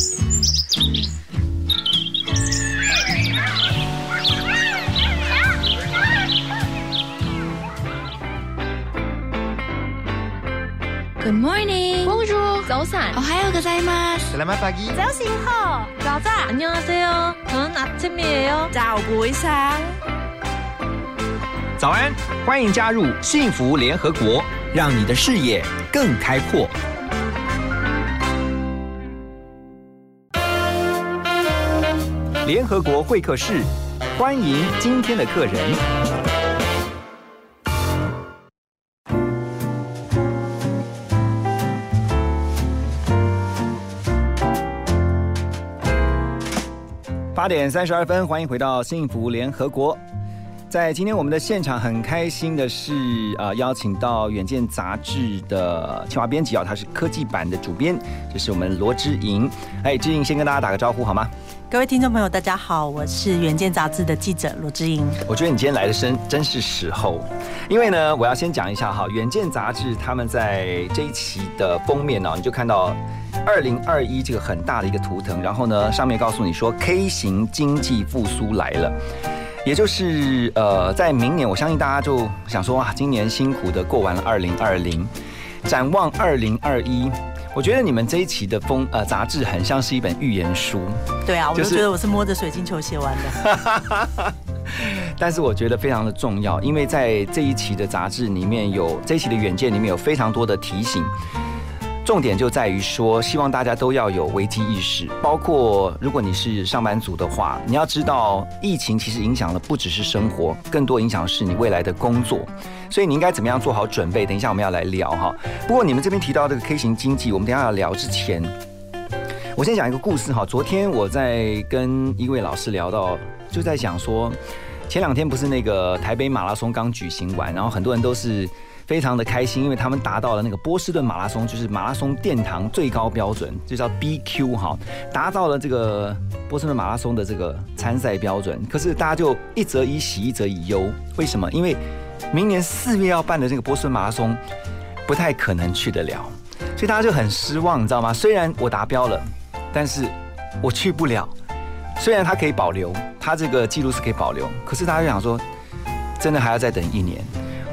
[11.34, 12.06] morning.
[12.06, 12.64] Bonjour.
[12.66, 13.14] 早安。
[13.18, 14.32] 오하요 고자이마스.
[14.32, 14.86] Selamat pagi.
[14.96, 15.44] 자신호.
[16.00, 16.48] 자자.
[16.48, 17.34] 안녕하세요.
[17.48, 18.70] 저는 아침이에요.
[18.72, 19.76] 자고 이상.
[21.76, 22.14] 早安，
[22.46, 24.42] 欢迎加入幸福联合国，
[24.74, 25.62] 让你的视野
[25.92, 26.66] 更开阔。
[32.51, 33.63] 联合国会客室，
[34.19, 35.55] 欢迎今天的客人。
[47.33, 49.97] 八点三十二分，欢迎回到幸福联合国。
[50.69, 52.93] 在今天我们的现场，很开心的是，
[53.37, 57.97] 呃，邀请到《远见》杂志的清华编辑啊，他是科技版的主编，
[58.31, 59.49] 这是我们罗之莹。
[59.85, 61.29] 哎，之莹先跟大家打个招呼好吗？
[61.71, 65.07] 各位听众朋友，大家好，我是《远见》杂志的记者罗志英。
[65.25, 67.21] 我觉得你今天来的真真是时候，
[67.69, 72.93] 因为呢，我要先讲一下哈，《远见》杂志他们在这一期的封面呢，你就看到
[73.45, 78.91] 二零二一这个很大的一个图腾，然后呢，上面告诉你说 K 型经济复苏来了。
[79.65, 85.07] 也就是呃，在明年，我相信大家就想说啊，今年辛苦的过完了二零二零，
[85.63, 87.09] 展望二零二一。
[87.53, 90.79] 我觉得你们这一期的风呃杂志很像是一本预言书，
[91.25, 94.33] 对啊，我就就是觉得我是摸着水晶球写完的。
[95.19, 101.03] 但是我觉得非常的重要，因为在这一期的杂志里面有这一期的远见里面有非常多的提醒。
[102.03, 112.39] 重点就在于说，希望大家都要有危机意识，包括如果你是上班族的话，你要知道疫情其实影响的不只是生活，更多影响是你未来的工作，
[112.89, 114.25] 所以你应该怎么样做好准备？
[114.25, 115.33] 等一下我们要来聊哈。
[115.67, 118.43] 不过你们这边提到这个 K 型经济，我们等下要聊之前，
[119.55, 120.43] 我先讲一个故事哈。
[120.43, 123.15] 昨天我在跟一位老师聊到，
[123.51, 124.33] 就在讲说，
[124.89, 128.49] 前两天不是那个台北马拉松刚举行完，然后很多人都是。
[128.91, 134.77] 非常的开心，因为他们达到了那个波士顿马拉松，就是马拉松殿堂最高标准，就叫 BQ 哈，
[135.13, 136.13] 达到了这个
[136.49, 138.61] 波士顿马拉松的这个参赛标准。
[138.69, 140.91] 可是大家就一则以喜，一则以忧。
[141.15, 141.49] 为什么？
[141.53, 141.73] 因为
[142.33, 144.35] 明年四月要办的这个波士顿马拉松
[145.07, 146.29] 不太可能去得了，
[146.75, 148.11] 所以大家就很失望，你知道吗？
[148.11, 149.17] 虽然我达标了，
[149.71, 150.03] 但是
[150.61, 151.25] 我去不了。
[151.97, 152.91] 虽然它可以保留，
[153.21, 155.39] 它这个记录是可以保留，可是大家就想说，
[156.19, 157.23] 真的还要再等一年。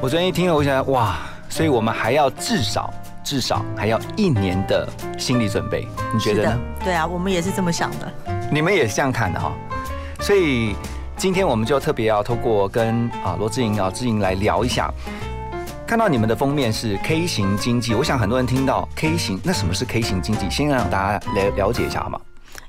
[0.01, 2.95] 我昨天一听了，我想哇，所以我们还要至少
[3.25, 4.89] 至少还要一年的
[5.19, 6.61] 心理准备，你觉得呢？
[6.85, 8.13] 对啊，我们也是这么想的。
[8.49, 9.53] 你们也是这样看的哈，
[10.21, 10.77] 所以
[11.17, 14.89] 今天我们就特别要透过跟啊罗志颖啊志颖来聊一下，
[15.85, 20.49] 看到你们的封面是 K 型经济，我想很多人听到 K 型，那什么是 K 型经济？
[20.49, 22.21] 先让大家了了解一下好吗？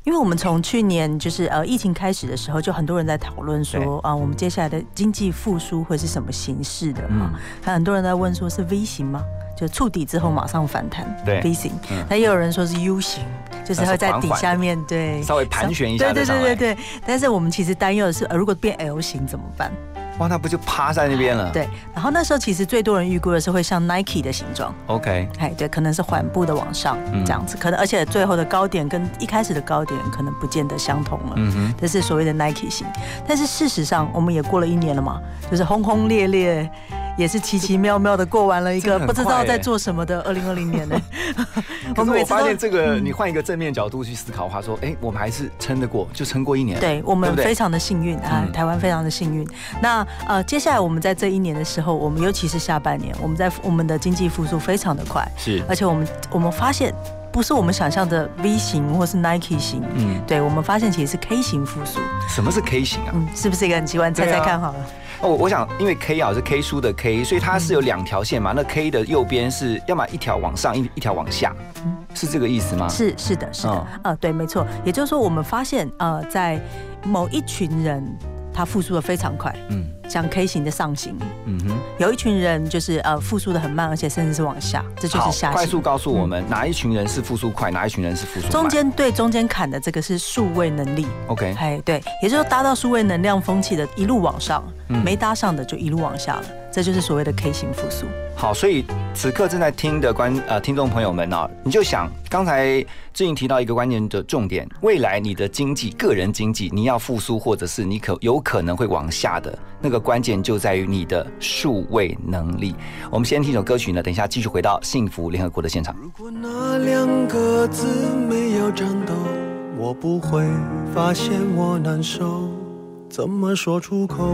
[0.09, 7.33] 因为我们从去年就是呃疫情开始的时候，就很多人在讨论说啊、我们接下来的经济复苏会是什么形式的嗯啊？
[7.63, 9.23] 很多人在问说是 V 型吗？
[9.55, 12.03] 就触底之后马上反弹，对 V 型嗯。
[12.09, 13.23] 那也有人说是 U 型，
[13.63, 16.83] 就是会在底下面对稍微盘旋一下对对对对对。
[17.05, 19.71] 但是我们其实担忧的是，呃，如果变 L 型怎么办？
[20.19, 21.49] 哇，那不就趴在那边了？
[21.51, 21.67] 对。
[21.93, 24.73] 然后那时候其实最多人预估的是会像 Nike 的形状。
[24.87, 31.33] ，OK，哎，对，可能是缓步的往上嗯这样子，可能而且最后的高点跟一开始的高点可能不见得相同了。
[31.37, 32.85] 嗯哼，这是所谓的 Nike 型，
[33.27, 35.19] 但是事实上我们也过了一年了嘛，
[35.49, 36.69] 就是轰轰烈烈，
[37.19, 40.99] 也是奇奇妙妙的过完了一个不知道在做什么的二零二零年呢。
[41.93, 49.45] 可是我发现这个，嗯你换一个正面角度去思考的话，说，哎，我们还是撑得过，就撑过一年。，对我们非常的幸运啊，嗯台湾非常的幸运。
[49.81, 56.93] 那呃，接下来我们在这一年的时候，我们尤其是下半年，我们在我们的经济复苏非常的快，是，而且我们我们发现
[57.33, 61.99] 不是我们想象的 V 型或是 Nike 型，嗯，对我们发现其实是 K 型复苏，
[62.29, 63.11] 什么是 K 型啊？
[63.13, 64.09] 嗯，是不是一个很奇怪？
[64.09, 64.79] 你猜猜看好了。
[65.21, 68.53] 哦，我想，因为 K 啊是 K 书的 K，所以它是有两条线嘛。
[68.55, 71.53] 那 K 的右边是要么一条往上，一一条往下，
[72.13, 72.87] 是这个意思吗？
[72.87, 74.65] 是是的，是的，嗯呃，对，没错。
[74.85, 76.57] 也就是说，我们发现，呃，在
[77.03, 78.01] 某一群人，
[78.53, 81.13] 他复苏的非常快，嗯像 K 型的上行；
[81.45, 85.53] 嗯哼，有一群人就是呃复苏的很慢，而且甚至是往下，这就是下行。
[85.53, 88.49] 快速告诉我们哪一群人是复苏快，哪一群人是复苏。
[88.49, 95.03] 中间对中间砍的这个是数位能力，OK，哎，对，也就是说搭到数位能量风气的一路往上，嗯。
[95.03, 98.05] 没搭上的就一路往下了，这就是所谓的 K 型复苏。
[98.35, 112.73] 好，所以此刻正在听的观呃听众朋友们啊，你就想刚才志颖提到一个关键的重点，未来你的经济、个人经济你要复苏，或者是你可有可能会往下的那个关键就在于你的数位能力。
[113.11, 115.93] 我们先听首歌曲呢，等一下继续回到幸福联合国的现场。
[116.01, 117.85] 如果那两个字
[118.29, 119.13] 没有颤抖，
[119.77, 120.45] 我不会
[120.93, 122.47] 发现我难受，
[123.09, 124.33] 怎么说出口？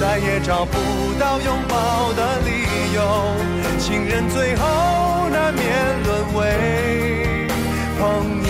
[0.00, 0.78] 再也找不
[1.20, 3.36] 到拥抱的理由。
[3.78, 7.46] 情人最后难免沦为
[7.98, 8.49] 朋友。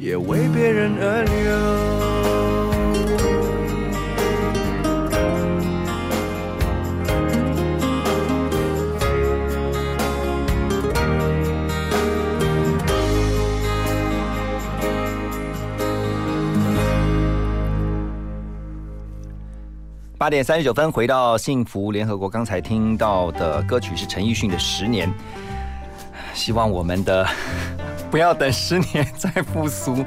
[0.00, 1.30] 也为别人而流。
[20.16, 22.26] 八点三十九分，回到幸福联合国。
[22.26, 25.06] 刚才听到的歌曲是陈奕迅的《十年》，
[26.32, 27.26] 希望我们的
[28.10, 30.04] 不要等十年再复苏，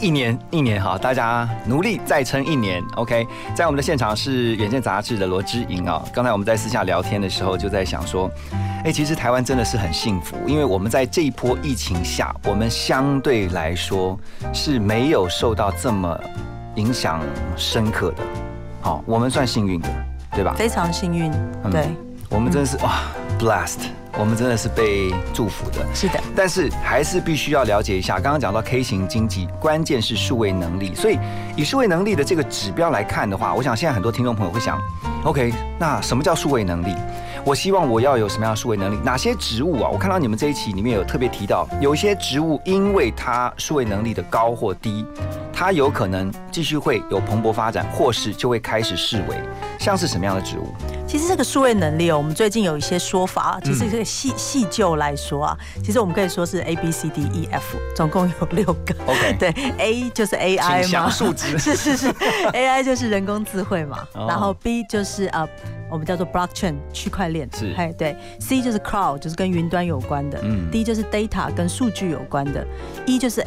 [0.00, 2.82] 一年一年哈，大家努力再撑一年。
[2.96, 3.24] OK，
[3.54, 6.02] 在我们的现场是《远见》杂志的罗之莹啊。
[6.12, 8.28] 刚才我们在私下聊天的时候，就在想说，
[8.84, 14.18] 哎，其实台湾真的是很幸福，因为我们在这一波疫情下，我们相对来说
[14.52, 16.18] 是没有受到这么
[16.74, 17.20] 影响
[17.56, 18.24] 深刻的。
[18.80, 19.88] 好，我们算幸运的，
[20.32, 20.54] 对吧？
[20.56, 21.30] 非常幸运，
[21.70, 21.90] 对，
[22.32, 23.02] 我们真的是哇
[23.40, 25.84] ，blessed，我们真的是被祝福的。
[25.92, 30.94] 是的，但是还是必须要了解一下，刚刚讲到 K 型经济，关键是数位能力。
[30.94, 31.18] 所以
[31.56, 34.80] 以数位能力的这个指标来看的话，我想现在很多听众朋友会想
[35.24, 36.94] ，OK，那什么叫数位能力？
[37.44, 38.98] 我希望我要有什么样的数位能力？
[39.02, 39.88] 哪些植物啊？
[39.90, 45.04] 我看到你们这一期里面有特别提到，有一些植物因为它数位能力的高或低。
[45.52, 49.36] 它有可能继续会有蓬勃发展，或是就会开始式微，
[49.78, 50.72] 像是什么样的植物？
[51.06, 53.60] 其实这个数位能力哦，我们最近有一些说法。
[53.62, 58.94] 其实这个细细究来说啊，其实我们可以说是 A B C D E F，总共有六个。
[59.04, 62.12] OK， 对，A 就是 AI 嘛，数值 是是是
[62.54, 65.46] ，AI 就是人工智慧嘛，然后 B 就是呃。
[65.90, 72.66] 我们叫做 blockchain 区块链，是，嘿，对，C 就是 cloud 就是跟云端有关的，嗯，D 就是 data 跟数据有关的
[73.06, 73.44] ，E 就是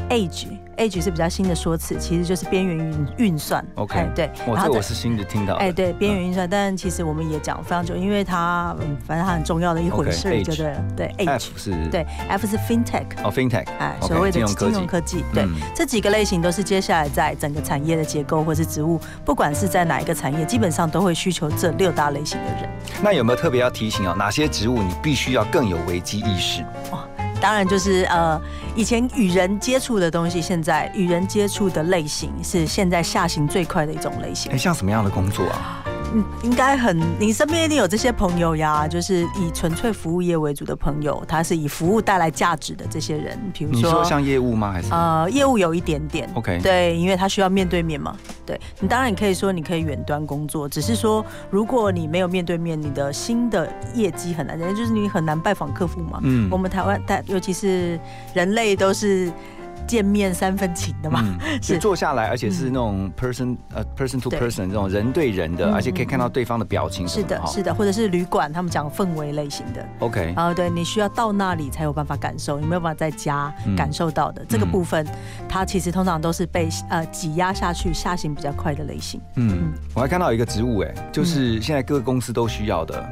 [0.78, 22.70] edge，edge 是比较新的说辞，其实就是边缘运运算，OK，对，我这我是新的听到，哎，对，边缘运算，但其实我们也讲非常久，因为它，嗯，反正它很重要的一回事，就对了，对，H 是，对，F 是 fintech，哦，fintech，哎，所谓的金融科技，对，这几个类型都是接下来在整个产业的结构或是职务，不管是在哪一个产业，基本上都会需求这六大类型的人。
[23.02, 24.14] 那有没有特别要提醒啊？
[24.18, 26.62] 哪些植物你必须要更有危机意识？
[26.92, 27.06] 哇，
[27.44, 28.42] 当然就是呃，
[28.74, 34.50] 以前与人接触的东西，现在与人接触的类型是现在下行最快的一种类型。
[34.50, 35.84] 哎，像什么样的工作啊？
[36.14, 44.72] 嗯，应该很，你身边一定有这些朋友呀，就是以纯粹服务业为主的朋友，他是以服务带来价值的这些人，比如你说像业务吗？
[44.72, 48.16] 还是呃，业务有一点点？OK，对，因为他需要面对面嘛。
[48.46, 56.20] 对你当然你可以说你可以远端工作，只是说如果你没有面对面，你的新的业绩很难，就是你很难拜访客户嘛。
[56.24, 58.00] 嗯，我们台湾但尤其是
[58.34, 59.32] 人类都是。
[59.88, 61.24] 见面三分情的嘛，
[61.62, 67.08] 是坐下来，而且是那种 person 呃 person to person 这种人对人的，而且可以看到对方的表情。
[67.08, 69.86] 是的，是的，或者是旅馆，他们讲氛围类型的。
[70.00, 75.06] OK，然后对你需要到那里才有办法感受，你没有办法在家感受到的这个部分，
[75.48, 79.20] 它其实通常都是被呃挤压下去，下行比较快的类型。
[79.36, 83.06] 嗯，我还看到一个职务，哎，就是现在各个公司都需要的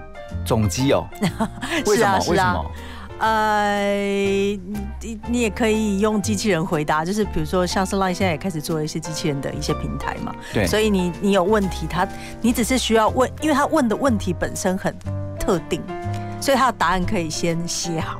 [0.45, 1.05] 总机哦。
[1.85, 2.17] 为什么？
[2.29, 2.71] 为什么？
[3.21, 3.83] 呃，
[4.99, 12.07] 你你也可以用机器人回答，就是比如说像是 Line 现在也开始做一些机器人的一些平台嘛，对，所以你你有问题，他
[12.41, 14.95] 你只是需要问，因为他问的问题本身很
[15.39, 15.79] 特定，
[16.41, 18.19] 所以他的答案可以先写好。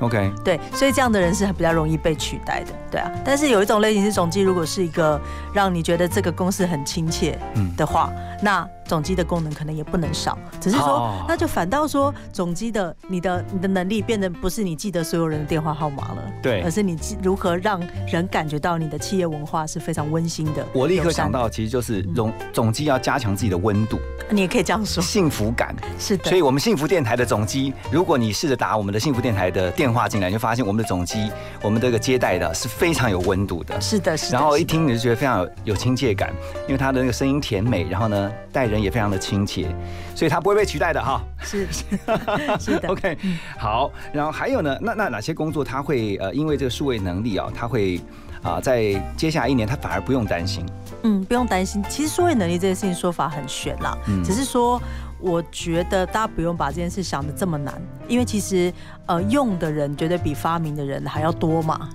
[0.00, 3.10] OK，对，所以这样的人是比较容易被取代的，对啊。
[3.24, 5.20] 但是有一种类型是总机，如果是一个
[5.52, 7.36] 让你觉得这个公司很亲切
[7.76, 8.10] 的话，
[8.42, 10.38] 那总机的功能可能也不能少。
[10.60, 20.66] 只是说，那就反倒说，总机的你的你的能力变得不是你记得所有人的电话号码了，对，而是你如何让人感觉到你的企业文化是非常温馨的。
[20.72, 23.98] 我立刻想到，其实就是总总机要加强自己的温度。
[24.30, 26.24] 你也可以这样说，幸福感是的。
[26.24, 31.30] 所以，我们幸福电台的总机，如果你试着打我们的幸福电台的电话进来，你就发现我们的总机，
[31.62, 33.80] 我们这个接待的是非常有温度的。
[33.80, 34.38] 是的，是的。
[34.38, 36.30] 然后一听你就觉得非常有有亲切感，
[36.66, 39.68] 因为他的那个声音甜美，然后呢待人也非常的亲切，
[40.14, 41.20] 所以他不会被取代的哈。
[41.40, 41.84] 是是
[42.58, 42.88] 是的。
[42.88, 43.16] OK，
[43.58, 43.90] 好。
[44.12, 48.00] 然后还有呢，那那哪些工作他会呃因为这个数位能力啊，他会
[48.42, 50.64] 啊在接下来一年他反而不用担心。
[51.02, 51.82] 嗯，不用担心。
[51.88, 54.82] 其实数位能力这件事情说法很玄啦，只是说，
[55.20, 58.72] 我觉得大家不用把这件事想的这么难，因为其实
[59.06, 61.88] 呃用的人绝对比发明的人还要多嘛。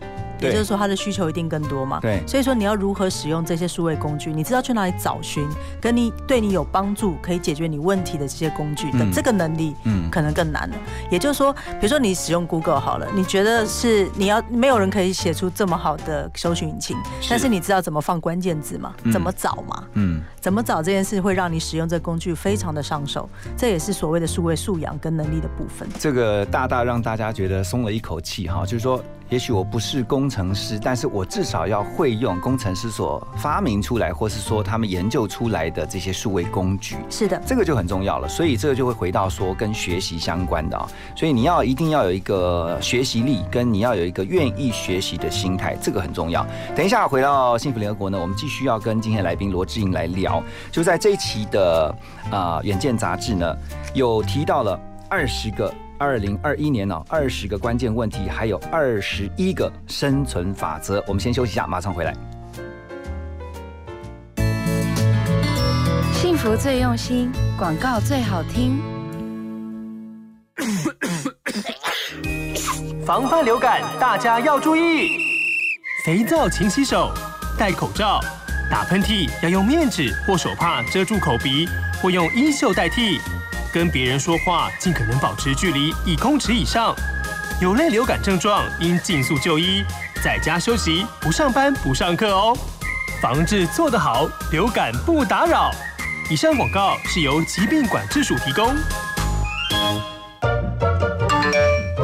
[0.47, 1.99] 也就是说，它的需求一定更多嘛？
[2.01, 2.21] 对。
[2.27, 4.31] 所以说，你要如何使用这些数位工具？
[4.31, 5.47] 你知道去哪里找寻，
[5.81, 10.75] 跟你对你有帮助、可以解决你问题的这些工具的这个能力，嗯，可能更难了。
[11.09, 16.97] 也就是说，比如说你使用 Google 好了，你觉得是你要没有人可以写出这么好的搜寻引擎，
[17.29, 18.93] 但是你知道怎么放关键字吗？
[19.11, 19.83] 怎么找吗？
[19.93, 25.87] 嗯，怎么找这件事会让你使用这工具非常的上手，这也是所谓的数位素养跟能力的部分。
[25.97, 29.01] 这个大大让大家觉得松了一口气哈，就是说。
[29.29, 36.97] 也许我不是工程师，但是我至少要会用工程师所发明出来，或是说他们研究出来的这些数位工具。
[37.09, 38.27] 是的，这个就很重要了。
[38.27, 40.87] 所以这个就会回到说跟学习相关的啊。
[41.15, 46.45] 所以你要一定要有一个学习力，跟你要有一个愿意学习的心态，这个很重要。
[46.75, 50.32] 等一下回到幸福联合国呢，我们继续要跟今天来宾罗志颖来聊。
[50.71, 51.93] 就在这一期的
[52.31, 53.53] 啊《远见》杂志呢，
[53.93, 55.73] 有提到了二十个。
[55.99, 61.01] 二零二一年呢，二十个关键问题，还有二十一个生存法则。
[61.07, 62.13] 我们先休息一下，马上回来。
[66.11, 68.81] 幸福最用心，广告最好听。
[73.05, 75.07] 防范流感，大家要注意：
[76.05, 77.13] 肥皂勤洗手，
[77.57, 78.19] 戴口罩，
[78.69, 81.67] 打喷嚏要用面纸或手帕遮住口鼻，
[82.01, 83.19] 或用衣袖代替。
[83.71, 86.95] 跟别人说话，尽可能保持距离一公尺以上。
[87.61, 89.83] 有类流感症状，应尽速就医，
[90.23, 92.57] 在家休息，不上班不上课哦。
[93.21, 95.71] 防治做得好，流感不打扰。
[96.29, 98.75] 以上广告是由疾病管制署提供。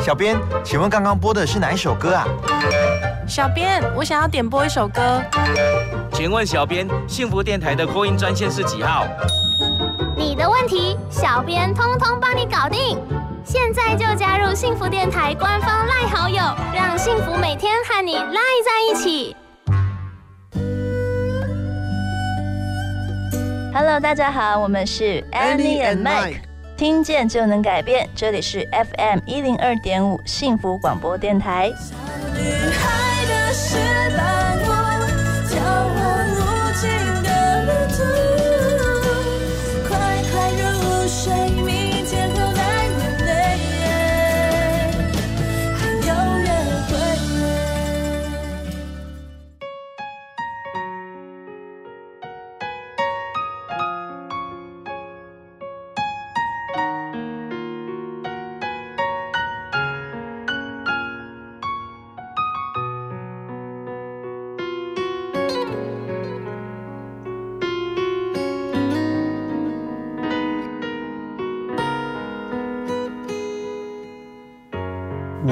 [0.02, 2.26] 小编，请问刚刚播的是哪一首歌啊？
[3.30, 5.22] 小编，我想要点播一首歌。
[6.12, 9.06] 请问小编，幸福电台的扩音专线是几号？
[10.18, 13.00] 你的问题，小编通通帮你搞定。
[13.46, 16.42] 现在就加入幸福电台官方赖好友，
[16.74, 19.36] 让幸福每天和你赖在一起。
[23.72, 26.40] Hello，大家好，我们是 Annie and Mike，
[26.76, 28.10] 听见就能改变。
[28.16, 31.72] 这里是 FM 一零二点五幸福广播电台。
[33.52, 33.78] 失时
[34.16, 34.49] 代。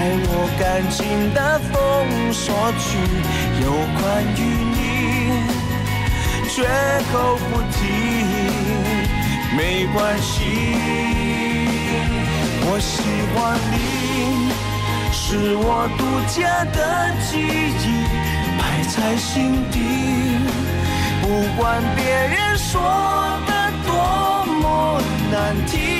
[0.00, 1.76] 在我感情的封
[2.32, 2.96] 锁区，
[3.60, 3.68] 有
[4.00, 4.40] 关于
[4.72, 4.80] 你，
[6.48, 6.56] 绝
[7.12, 7.78] 口不提，
[9.54, 9.60] 没
[9.92, 10.32] 关系。
[12.62, 14.48] 我喜欢你，
[15.12, 16.00] 是我独
[16.32, 17.84] 家的记忆，
[18.56, 19.28] 摆在心
[19.70, 19.76] 底。
[21.20, 21.28] 不
[21.60, 22.80] 管别人说
[23.46, 23.52] 的
[23.86, 23.92] 多
[24.62, 24.64] 么
[25.30, 25.36] 难
[25.66, 25.99] 听，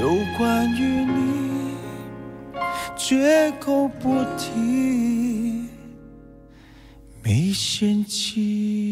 [0.00, 1.74] 有关于你。
[2.96, 5.68] 绝口不提，
[7.22, 8.89] 没嫌弃。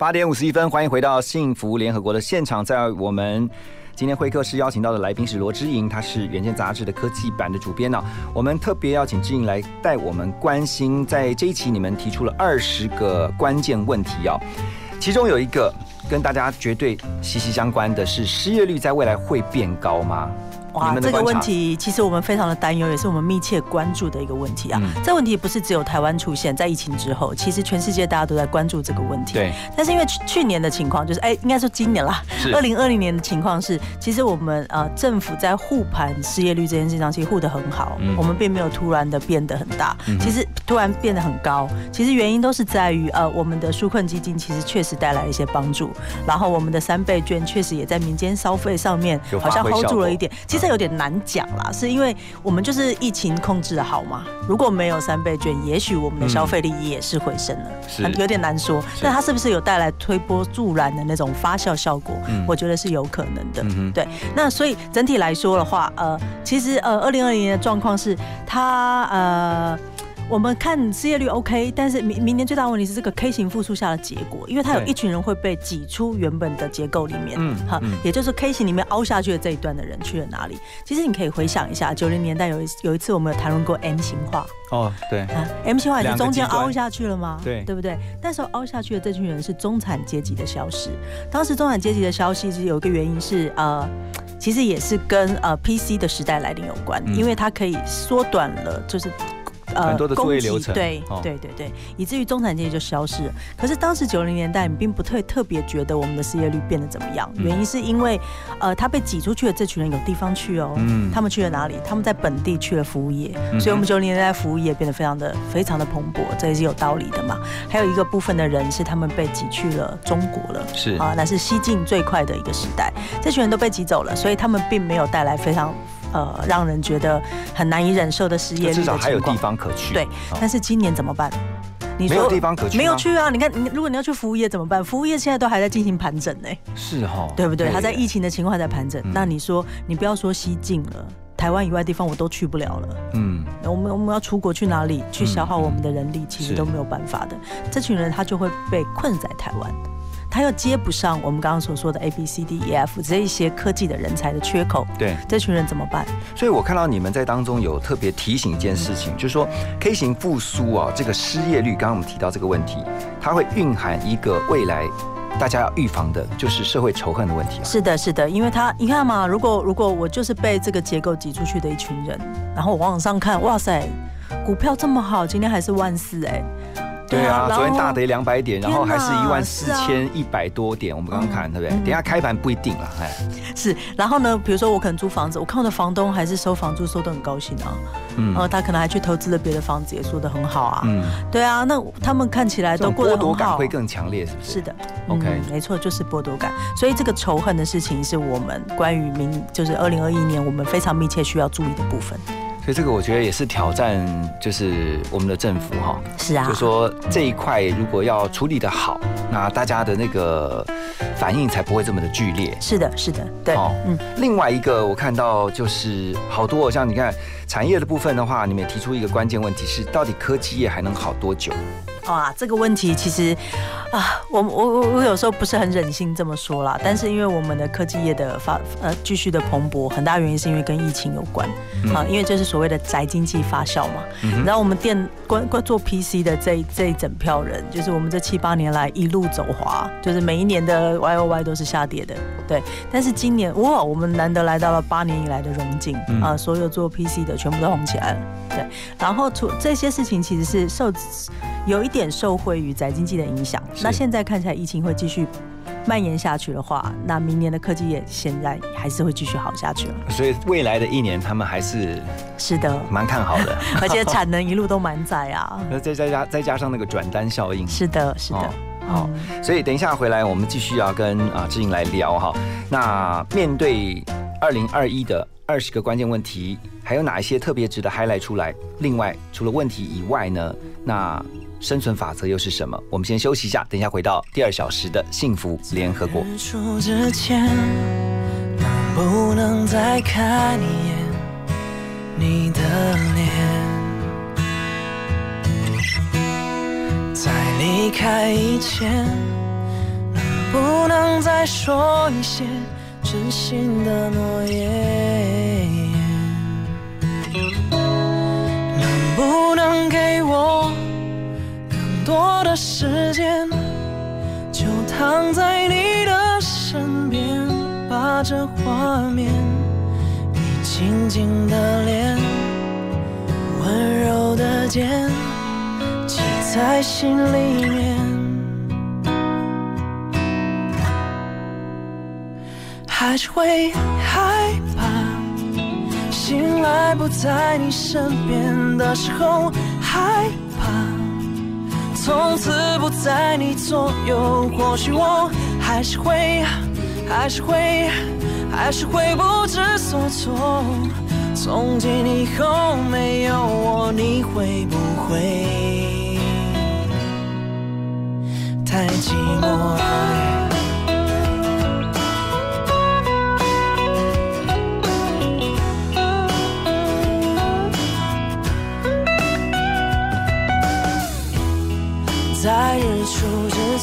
[0.00, 3.46] 八点五十一分，欢迎回到幸福联合国的现场，在我们。
[3.94, 8.02] 今天会客室邀请到的来宾是罗之莹，她是《远见》杂志的科技版的主编呢。
[8.32, 14.40] 我们特别邀请之莹来带我们关心，在这一期你们提出了二十个关键问题哦，
[14.98, 15.70] 其中有一个
[16.08, 20.30] 跟大家绝对息息相关的是失业率在未来会变高吗？
[20.72, 24.80] 哇，这个问题其实我们非常的担忧，也是我们密切关注的一个问题啊。
[25.04, 29.34] 这问题不是只有台湾出现在疫情之后，其实全世界大家都在关注这个问题。
[29.34, 29.52] 对。
[29.76, 32.22] 但是因为去去年的情况，就是哎，应该说今年啦，
[32.54, 41.68] 二零二零年的情况是，其实我们呃政府在护盘失业率这件事情上，其实护得很好，我们并没有突然的变得很大，其实突然变得很高。
[41.90, 45.90] 其实原因都是在于呃我们的纾困基金其实确实带来一些帮助，
[46.24, 50.30] 然后我们的三倍券确实也在民间消费上面好像 hold 住了一点。
[50.46, 50.59] 其实。
[50.60, 54.24] 这有点难讲啦，是因为我们就是疫情控制的好嘛。
[54.46, 58.82] 如果没有三倍券，也许我们的消费力也是回升了，是有点难说。
[59.00, 62.14] 但它是不是有带来推波助澜的那种发酵效果？
[62.46, 63.92] 我觉得是有可能的。
[63.92, 68.14] 对，那所以整体来说的话，呃，其实呃，二零二零年的状况是
[68.46, 69.78] 它呃。
[70.30, 80.56] 我们看失业率 OK，但是明明年最大的问题是这个 K 型复苏下的结果，因为它有一群人会被挤出原本的结构里面，嗯，哈，也就是 K 型里面凹下去的这一段的人去了哪里？
[80.84, 85.22] 其实你可以回想一下，九零年代有一有一次我们有谈论过 M 型化，哦，对。
[85.22, 87.40] 啊，M 型化也是中间凹下去了吗？
[87.42, 87.98] 对，对不对？
[88.22, 90.90] 那时候凹下去的这群人是中产阶级的消失，
[91.28, 93.84] 当时中产阶级的消息是有一个原因是呃，
[94.38, 99.10] 其实也是跟呃 PC 的时代来临有关，因为它可以缩短了就是。
[99.74, 103.32] 很多的作业流程，对对对对，以至于中产阶级就消失了。
[103.56, 108.20] 可是当时九零年代，你并不特特别觉得我们的失业率变得怎么样，原因是因为，
[108.58, 111.76] 呃，他被挤出去的这群人有地方去哦，嗯，他们去了哪里？
[111.84, 117.38] 他们在本地去了服务业，所以我们九零年代服务业变得非常的非常的蓬勃，这也是有道理的嘛。
[117.68, 125.74] 还有一个部分的人是他们被挤去了中国了，是啊，那是西进最快的一个时代，这群人都被挤走了，所以他们并没有带来非常。
[126.12, 127.20] 呃，让人觉得
[127.54, 129.94] 很难以忍受的失业率至少还有地方可去。
[129.94, 130.06] 对，
[130.40, 131.30] 但是今年怎么办？
[131.98, 133.28] 你没有地方可去，没有去啊！
[133.28, 134.82] 你看，你如果你要去服务业怎么办？
[134.82, 136.48] 服务业现在都还在进行盘整呢。
[136.74, 137.70] 是哈，对不对？
[137.70, 139.02] 他在疫情的情况在盘整。
[139.12, 142.88] 那你说，你不要说西进了，台湾以外地方我都去不了了。
[143.12, 145.04] 嗯，我们我们要出国去哪里？
[145.12, 147.36] 去消耗我们的人力，其实都没有办法的。
[147.70, 149.70] 这群人他就会被困在台湾。
[150.30, 156.06] 他又接不上我们刚刚所说的 A B C D E F 这一些科技的人才的缺口，对，这群人怎么办？
[156.36, 159.48] 所以我看到你们在当中有特别提醒一件事情，就是说
[159.80, 162.78] K 型复苏啊，这个失业率，刚刚我们提到这个问题，
[163.20, 164.86] 它会蕴含一个未来
[165.38, 167.60] 大家要预防的，就是社会仇恨的问题。
[167.64, 172.18] 是的，是的，因为他你看嘛，如果如果我就是被这个结构挤出去的一群人，
[172.54, 173.82] 然后我往上看，哇塞，
[174.46, 176.40] 股票这么好，今天还是万四哎。
[177.10, 180.94] 对啊，昨天大跌两百点，然后还是一万四千一百多点。
[180.96, 181.76] 我们刚刚看，对不对？
[181.80, 183.10] 等下开盘不一定了，哎。
[183.56, 184.38] 是，然后呢？
[184.38, 187.74] 比如说我可能租房子，我看我的房东还是收房租收的很高兴啊。
[188.16, 188.32] 嗯。
[188.32, 190.82] 然后，他可能还去投资了别的房子，也说的很好啊。
[190.84, 191.02] 嗯。
[191.32, 193.24] 对啊，那他们看起来都过得很好。
[193.24, 194.52] 剥夺感会更强烈，是不是？
[194.52, 194.74] 是的。
[195.08, 196.52] OK，没错，就是剥夺感。
[196.76, 202.18] 所以这个仇恨的事情，是我们关于明，就是二零二一年我们非常密切需要注意的部分。
[202.70, 203.98] 所以这个我觉得也是挑战，
[204.40, 206.00] 就是我们的政府哈。
[206.16, 206.46] 是啊。
[206.46, 210.64] 就说这一块如果要处理的好，那大家的那个
[211.16, 212.56] 反应才不会这么的剧烈。
[212.60, 213.56] 是的，是的，对。
[213.56, 213.98] 哦，嗯。
[214.18, 217.12] 另外一个我看到就是好多，像你看
[217.48, 221.52] 产业的部分的话，你们也提出一个关键问题是，到底科技业还能好多久？
[222.10, 223.36] 哇，这个问题其实
[223.92, 231.48] 啊，我我我我有时候不是很忍心这么说啦，但是因为我们的科技业的发呃继续的蓬勃，很大原因是因为跟疫情有关
[231.94, 234.02] 啊，因为这是所谓的宅经济发酵嘛。
[234.44, 242.16] 然后我们店关关做 PC 的这这一整票人，就是我们这七八年来一路走滑，就是每一年的 Y O Y 都是下跌的，
[242.48, 242.60] 对。
[242.90, 248.18] 但是今年哇，我们难得来到了八年以来的荣景啊，所有做 PC 的全部都红起来了，
[248.48, 248.66] 对。
[248.98, 250.92] 然后除这些事情，其实是受
[251.66, 251.99] 有一点。
[252.00, 255.26] 点受惠于宅经济的影响，那现在看起来疫情会继续
[255.86, 259.94] 蔓延下去的话，那明年的科技业现在还是会继续好下去了。
[260.08, 262.02] 所以未来的一年，他们还是
[262.38, 265.60] 是的，蛮看好的， 而且产能一路都满载啊。
[265.70, 268.50] 那再再加再加上那个转单效应，是的，是的。
[268.88, 269.08] 好，
[269.42, 272.34] 所以等一下回来，我们继续要跟啊志颖来聊哈。
[272.70, 274.02] 那面对
[274.40, 278.54] 二零二一的二十个关键问题，还有哪一些特别值得 highlight 出来？
[278.78, 281.22] 另外，除了问题以外呢，那
[281.60, 282.82] 生存法则又是什么？
[282.88, 286.24] 我们先休息一下，等一下回到第二小时的幸福联合国。
[286.80, 287.46] 之前，
[288.56, 290.96] 能不能再看一眼
[292.16, 292.60] 你的
[293.14, 293.28] 脸？
[297.14, 299.04] 在离开以前，
[300.14, 302.42] 能不能再说一些
[303.02, 305.92] 真心的诺言？
[308.78, 310.69] 能不能给我？
[312.04, 313.48] 多的时间，
[314.52, 317.46] 就躺在你的身边，
[317.88, 319.30] 把这画面
[320.32, 322.18] 你静静的脸，
[323.60, 325.08] 温柔的肩，
[326.06, 326.20] 记
[326.54, 327.98] 在心里面。
[332.86, 334.82] 还是会害怕，
[336.10, 340.49] 醒来不在你身边的时候，害怕
[342.10, 344.50] 从此不在你左右。
[344.58, 346.42] 或许我还是会，
[347.08, 347.88] 还是会，
[348.50, 350.64] 还是会不知所措。
[351.36, 356.18] 从今以后没有我，你会不会
[358.66, 360.09] 太寂寞？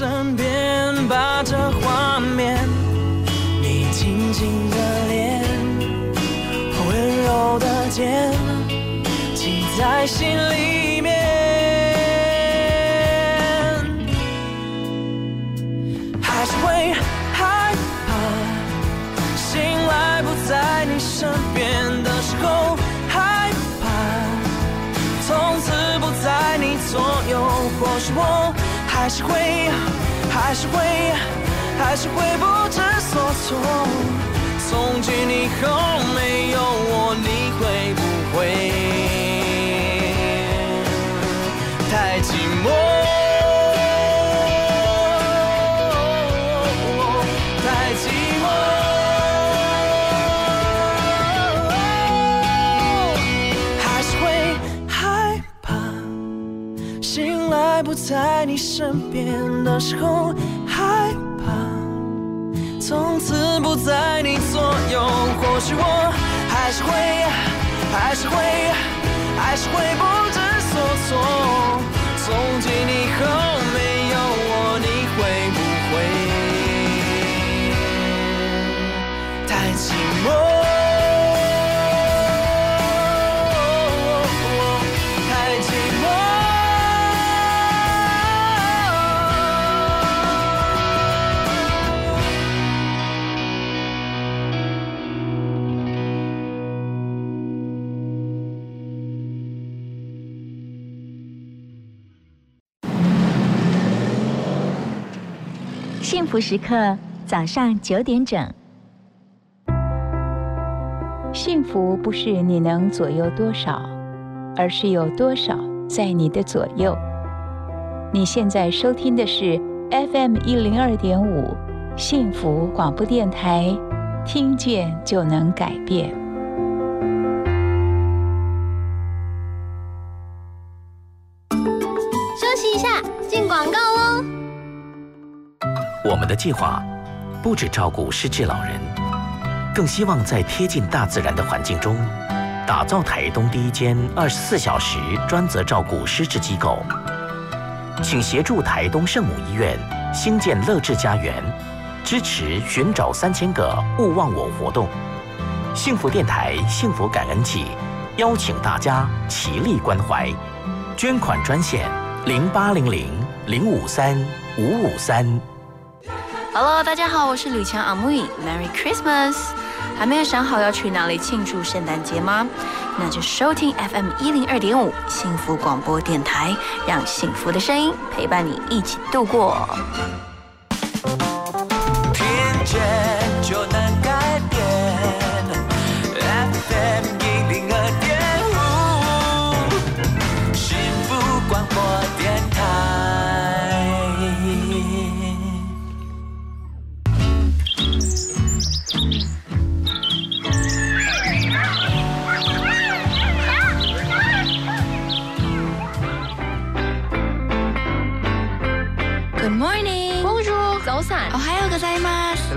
[0.00, 0.46] 身边，
[1.08, 2.58] 把这画面，
[3.60, 4.76] 你轻轻的
[5.08, 5.44] 脸，
[6.86, 8.32] 温柔的肩，
[9.34, 11.12] 记在心里面。
[16.22, 16.94] 还是会
[17.34, 17.74] 害
[18.06, 18.10] 怕，
[19.36, 22.74] 醒来不在你身边的时候，
[23.06, 23.50] 害
[23.82, 23.84] 怕，
[25.26, 26.98] 从此不在你左
[27.30, 27.38] 右。
[27.78, 28.54] 或许我
[28.86, 29.30] 还是会，
[30.42, 30.78] 还是会，
[31.78, 33.46] 还是会不知所措。
[34.68, 37.60] 从今以后没有我，你会
[37.94, 38.00] 不
[38.36, 38.38] 会
[41.90, 42.28] 太寂
[42.64, 43.09] 寞？
[58.10, 59.24] 在你身边
[59.62, 60.34] 的时候，
[60.66, 61.44] 害怕
[62.80, 65.00] 从此不在你左右。
[65.40, 66.12] 或许我
[66.48, 66.90] 还是会，
[67.92, 68.34] 还是会，
[69.38, 70.40] 还是会不知
[70.72, 70.74] 所
[71.06, 71.08] 措。
[72.26, 73.20] 从今以后
[73.74, 73.78] 没
[74.10, 74.18] 有
[74.50, 75.18] 我，你会
[75.54, 75.58] 不
[75.92, 75.94] 会
[79.46, 79.94] 太寂
[80.26, 80.28] 寞？
[106.30, 108.40] 福时刻，早上九点整。
[111.32, 113.82] 幸福不是你能左右多少，
[114.56, 116.96] 而是有多少在你的左右。
[118.12, 121.52] 你现在收听的是 FM 一零二点五
[121.96, 123.76] 幸福广播电台，
[124.24, 126.14] 听见就能改变。
[136.02, 136.82] 我们的计划
[137.42, 138.80] 不只照顾失智老人，
[139.74, 141.94] 更希望在贴近大自然的环境中，
[142.66, 146.78] 打造台东第一间二十四小时专责照顾失智机构。
[148.02, 149.78] 请协助台东圣母医院
[150.14, 151.34] 兴建乐智家园，
[152.02, 154.88] 支持寻找三千个勿忘我活动。
[155.74, 157.66] 幸福电台幸福感恩季，
[158.16, 160.32] 邀请大家齐力关怀，
[160.96, 161.86] 捐款专线
[162.24, 163.10] 零八零零
[163.46, 164.16] 零五三
[164.56, 165.59] 五五三。
[166.52, 169.36] Hello，大家好，我是吕强阿木 Merry Christmas！
[169.96, 172.44] 还没有想好要去哪里庆祝圣诞节吗？
[172.98, 176.52] 那就收听 FM 一零二点五幸福广播电台，
[176.88, 179.68] 让幸福的声音陪伴你一起度过。
[182.12, 183.09] 听见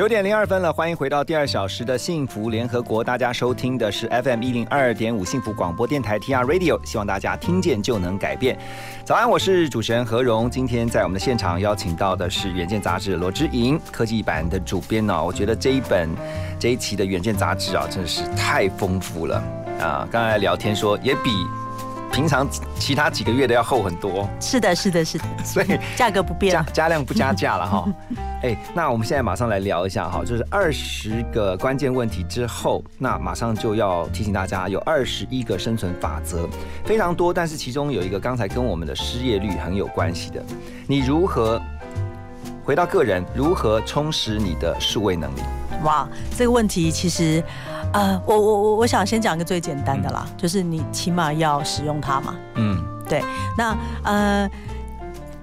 [0.00, 3.04] 九点零二分了，欢迎回到第二小时的幸福联合国。
[3.04, 8.58] 大家收听的是 FM 一零二点五幸福广播电台 TR Radio，希望大家听见就能改变。
[9.04, 10.50] 早安，我是主持人何荣。
[10.50, 15.22] 今天在我们的现场邀请到的是《远见》杂志罗之莹科技版的主编呢。
[15.22, 16.08] 我觉得这一本
[16.58, 19.36] 这一期的《远见》杂志啊，真的是太丰富了
[19.78, 20.08] 啊！
[20.10, 21.28] 刚才聊天说也比。
[22.12, 22.46] 平常
[22.78, 27.88] 其他几个月的要厚很多，是的，是的，是的， 所以价格不变，加加量不加价了哈。
[28.42, 36.48] 哎，那我们现在马上来聊一下哈，就是二十个关键问题之后，那马上就要提醒大家，有二十一个生存法则，
[36.84, 40.42] 非常多，但是其中有一个刚才跟我们的失业率很有关系的，
[40.86, 41.60] 你如何
[42.64, 45.40] 回到个人，如何充实你的数位能力？
[45.84, 47.42] 哇，这个问题其实。
[47.92, 52.36] 呃，我我我我想先讲一个最简单的啦，就是你起码要使用它嘛。
[52.54, 53.20] 嗯，对。
[53.58, 54.48] 那呃，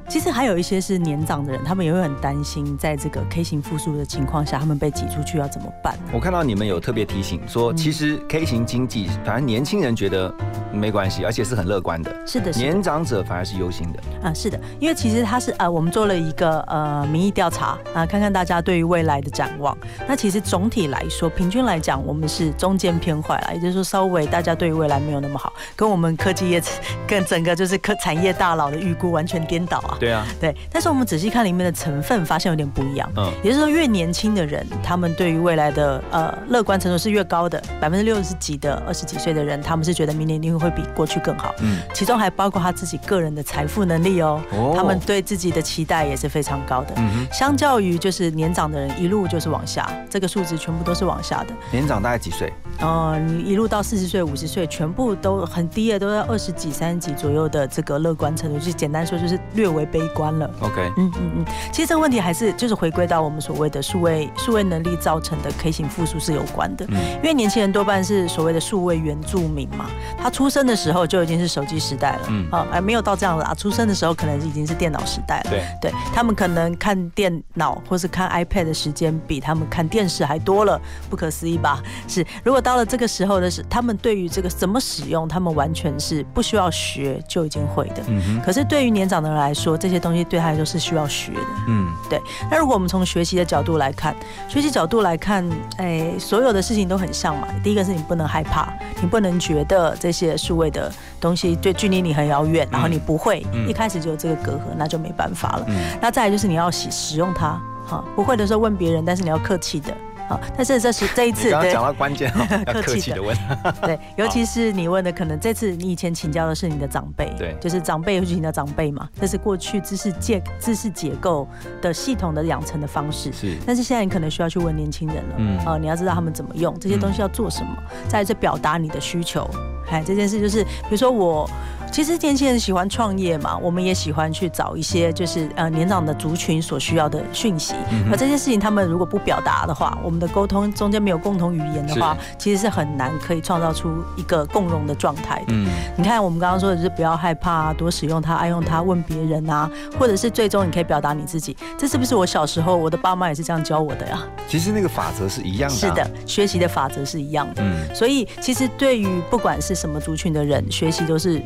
[0.09, 5.97] 其实还有一些是年长的人，他们也会很担心，在这个 K 型复苏的情况下，他们被挤出去要怎么办？
[6.13, 10.33] 我看到你们有特别提醒说，其实 K 型经济，反正年轻人觉得。
[10.69, 12.15] 没关系，而且是很乐观的。
[12.27, 13.99] 是的，年长者反而是忧心的。
[14.21, 19.75] 啊，是的，因为其实他是呃，我们做了一个呃民意调查啊，看看大家对于未来的展望。
[20.07, 26.61] 那其实总体来说，平均来讲，我们是中间偏坏了，也就是说，稍微大家对于未来没有那么好，跟我们科技业
[27.07, 29.96] 跟整个就是科产业大佬的预估完全颠倒啊。
[29.99, 30.55] 对啊，对。
[30.71, 33.09] 但是我们仔细看里面的成分，发现有点不一样。
[33.15, 37.61] 嗯，也就是说，越年轻的人，他们对于未来的呃乐观程度是越高的。
[37.79, 41.37] 百分之六十几的二十几岁的人，他们是觉得明年一定会比过去更。
[41.37, 44.41] 好，嗯，其中还包括他自己个人的财富能力哦，
[44.75, 46.93] 他们对自己的期待也是非常高的。
[46.97, 51.53] 嗯相较于就是年长的人，一路就是往下，这个数字全部都是往下的。
[51.71, 52.51] 年长大概几岁？
[52.79, 60.49] 哦，你一路到四十岁、五十岁，全部都很低的，都在二十几、三十几左右的这个乐观程度，就简单说就是略微悲观了。
[60.61, 66.85] OK，嗯嗯嗯，其实这个问题还是就是回归到我们所谓的数位数位能力造成的 K 型复苏是有关的。
[66.89, 69.85] 嗯，因为年轻人多半是所谓的数位原住民嘛，
[70.17, 71.27] 他出生的时候就。
[71.27, 73.53] 已经是手机时代了，嗯，啊，还没有到这样子啊。
[73.53, 81.83] 出生的时候可能已经是电脑时代了，对，对他们可能看电脑或是看 iPad 的时间比他们看电视还多了，不可思议吧？
[82.07, 88.01] 是，如果到了这个时候的是，他们对于这个怎么使用，他们完全是不需要学就已经会的。
[88.41, 91.41] 可是对于年长的人来说，这些东西对他来说是需要学的。
[91.67, 92.21] 嗯，对。
[92.49, 94.15] 那如果我们从学习的角度来看，
[94.47, 97.47] 学习角度来看，哎，所有的事情都很像嘛。
[97.63, 100.91] 第一个是你不能害怕，你不能觉得这些数位的。
[101.19, 105.65] 东西对距离你很遥远，然后你不会一开始就有这个隔阂，那就没办法了。
[105.99, 109.91] 那再来就是你要使使用它，哈，不会的时候问别人，但是你要客气的。
[110.27, 112.31] 好，但是这是这一次，刚刚讲到关键，
[112.65, 113.21] 客气的。
[113.21, 113.35] 问，
[113.81, 121.47] 对， 尤其是你问的，可能这次你以前请教的是你的长辈，对，就是长辈尤其你的长辈嘛，这是过去知识结知识结构
[121.81, 127.75] 的系统的养成的方式，是，但是现在你可能需要去问年轻人了，嗯，啊，你要知道他们怎么用这些东西要做什么，
[128.07, 129.49] 再去表达你的需求，
[129.89, 131.49] 哎，这件事就是，比如说我。
[131.91, 137.73] 其实年轻人喜欢创业嘛，我们也喜欢去找一些就是呃年长的族群所需要的讯息。
[138.11, 145.45] 而这些事情他们如果不表达的话，我们的沟通中间没有共同语言的话，其实是很难可以创造出一个共融的状态的。
[145.49, 151.57] 嗯，你看我们刚刚说的是不要害怕，多使用它，爱用它，问别人啊，或者是最终你可以表达你自己。
[151.79, 154.21] 这是不是我小时候我的爸妈也是这样教我的呀？
[154.47, 155.75] 其实那个法则是一样的。
[155.75, 157.63] 是的，学习的法则是一样的。
[157.63, 161.41] 嗯，所以其实对于不管是什么族群的人，学习都是。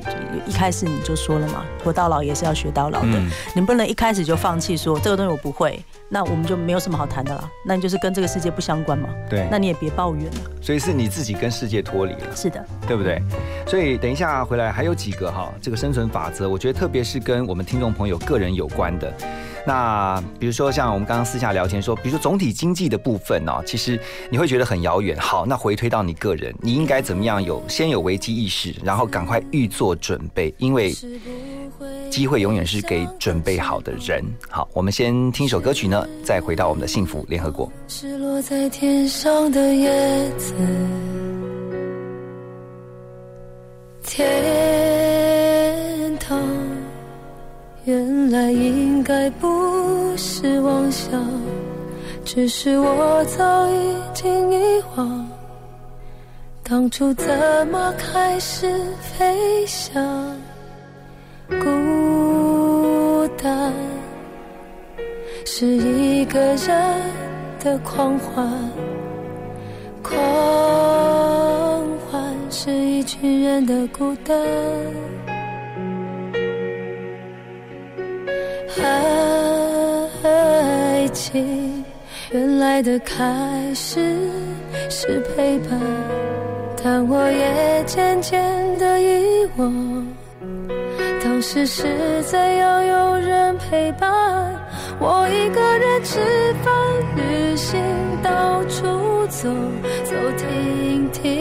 [0.48, 3.22] 一开始你就说了嘛，活到老也是要学到老的，
[3.56, 9.10] 你不能一开始就放弃说这个东西我不会，那我们就没有什么好谈的了，那你就是跟这个世界不相关嘛。
[9.30, 10.42] 对，那你也别抱怨了。
[10.62, 12.36] 所以是你自己跟世界脱离了。
[12.36, 13.22] 是的，对不对？
[13.68, 19.14] 所以等一下回来还有几个哈，这个生存法则，我觉得特别是跟我们听众朋友个人有关的。
[19.66, 24.00] 那比如说像我们刚刚私下聊天说，比如说总体经济的部分呢，其实
[24.30, 25.18] 你会觉得很遥远。
[25.20, 30.94] 好，那回推到你个人，你应该怎么样有先有危机意识，然后赶快预做准备，因为
[32.10, 34.24] 机会永远是给准备好的人。
[34.50, 37.72] 好，我们先听一首歌曲呢，再回到我们的幸福联合国。
[37.88, 40.54] 是落在天上的叶子，
[44.04, 44.28] 天
[46.18, 46.40] 堂。
[47.86, 49.51] 原来应该不
[52.24, 55.28] 只是我早已经遗忘。
[56.64, 57.28] 当初怎
[57.68, 60.36] 么开始飞翔？
[61.50, 63.74] 孤单
[65.46, 67.02] 是一个人
[67.60, 68.50] 的狂欢，
[70.02, 70.16] 狂
[72.10, 74.38] 欢是一群人的孤单。
[81.14, 81.84] 起
[82.32, 83.16] 原来的开
[83.74, 84.00] 始
[84.90, 85.80] 是陪伴，
[86.82, 88.42] 但我也渐渐
[88.78, 90.08] 的遗忘，
[91.24, 94.10] 当时是怎样有人陪伴，
[95.00, 96.20] 我一个人吃
[96.64, 96.74] 饭、
[97.16, 97.80] 旅行、
[98.24, 99.50] 到处走
[100.04, 101.32] 走停停，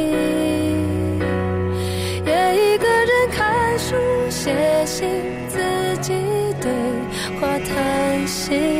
[2.27, 3.95] 也一个人看书、
[4.29, 4.53] 写
[4.85, 5.09] 信，
[5.49, 5.61] 自
[6.01, 6.12] 己
[6.61, 6.71] 对
[7.41, 8.80] 话谈心。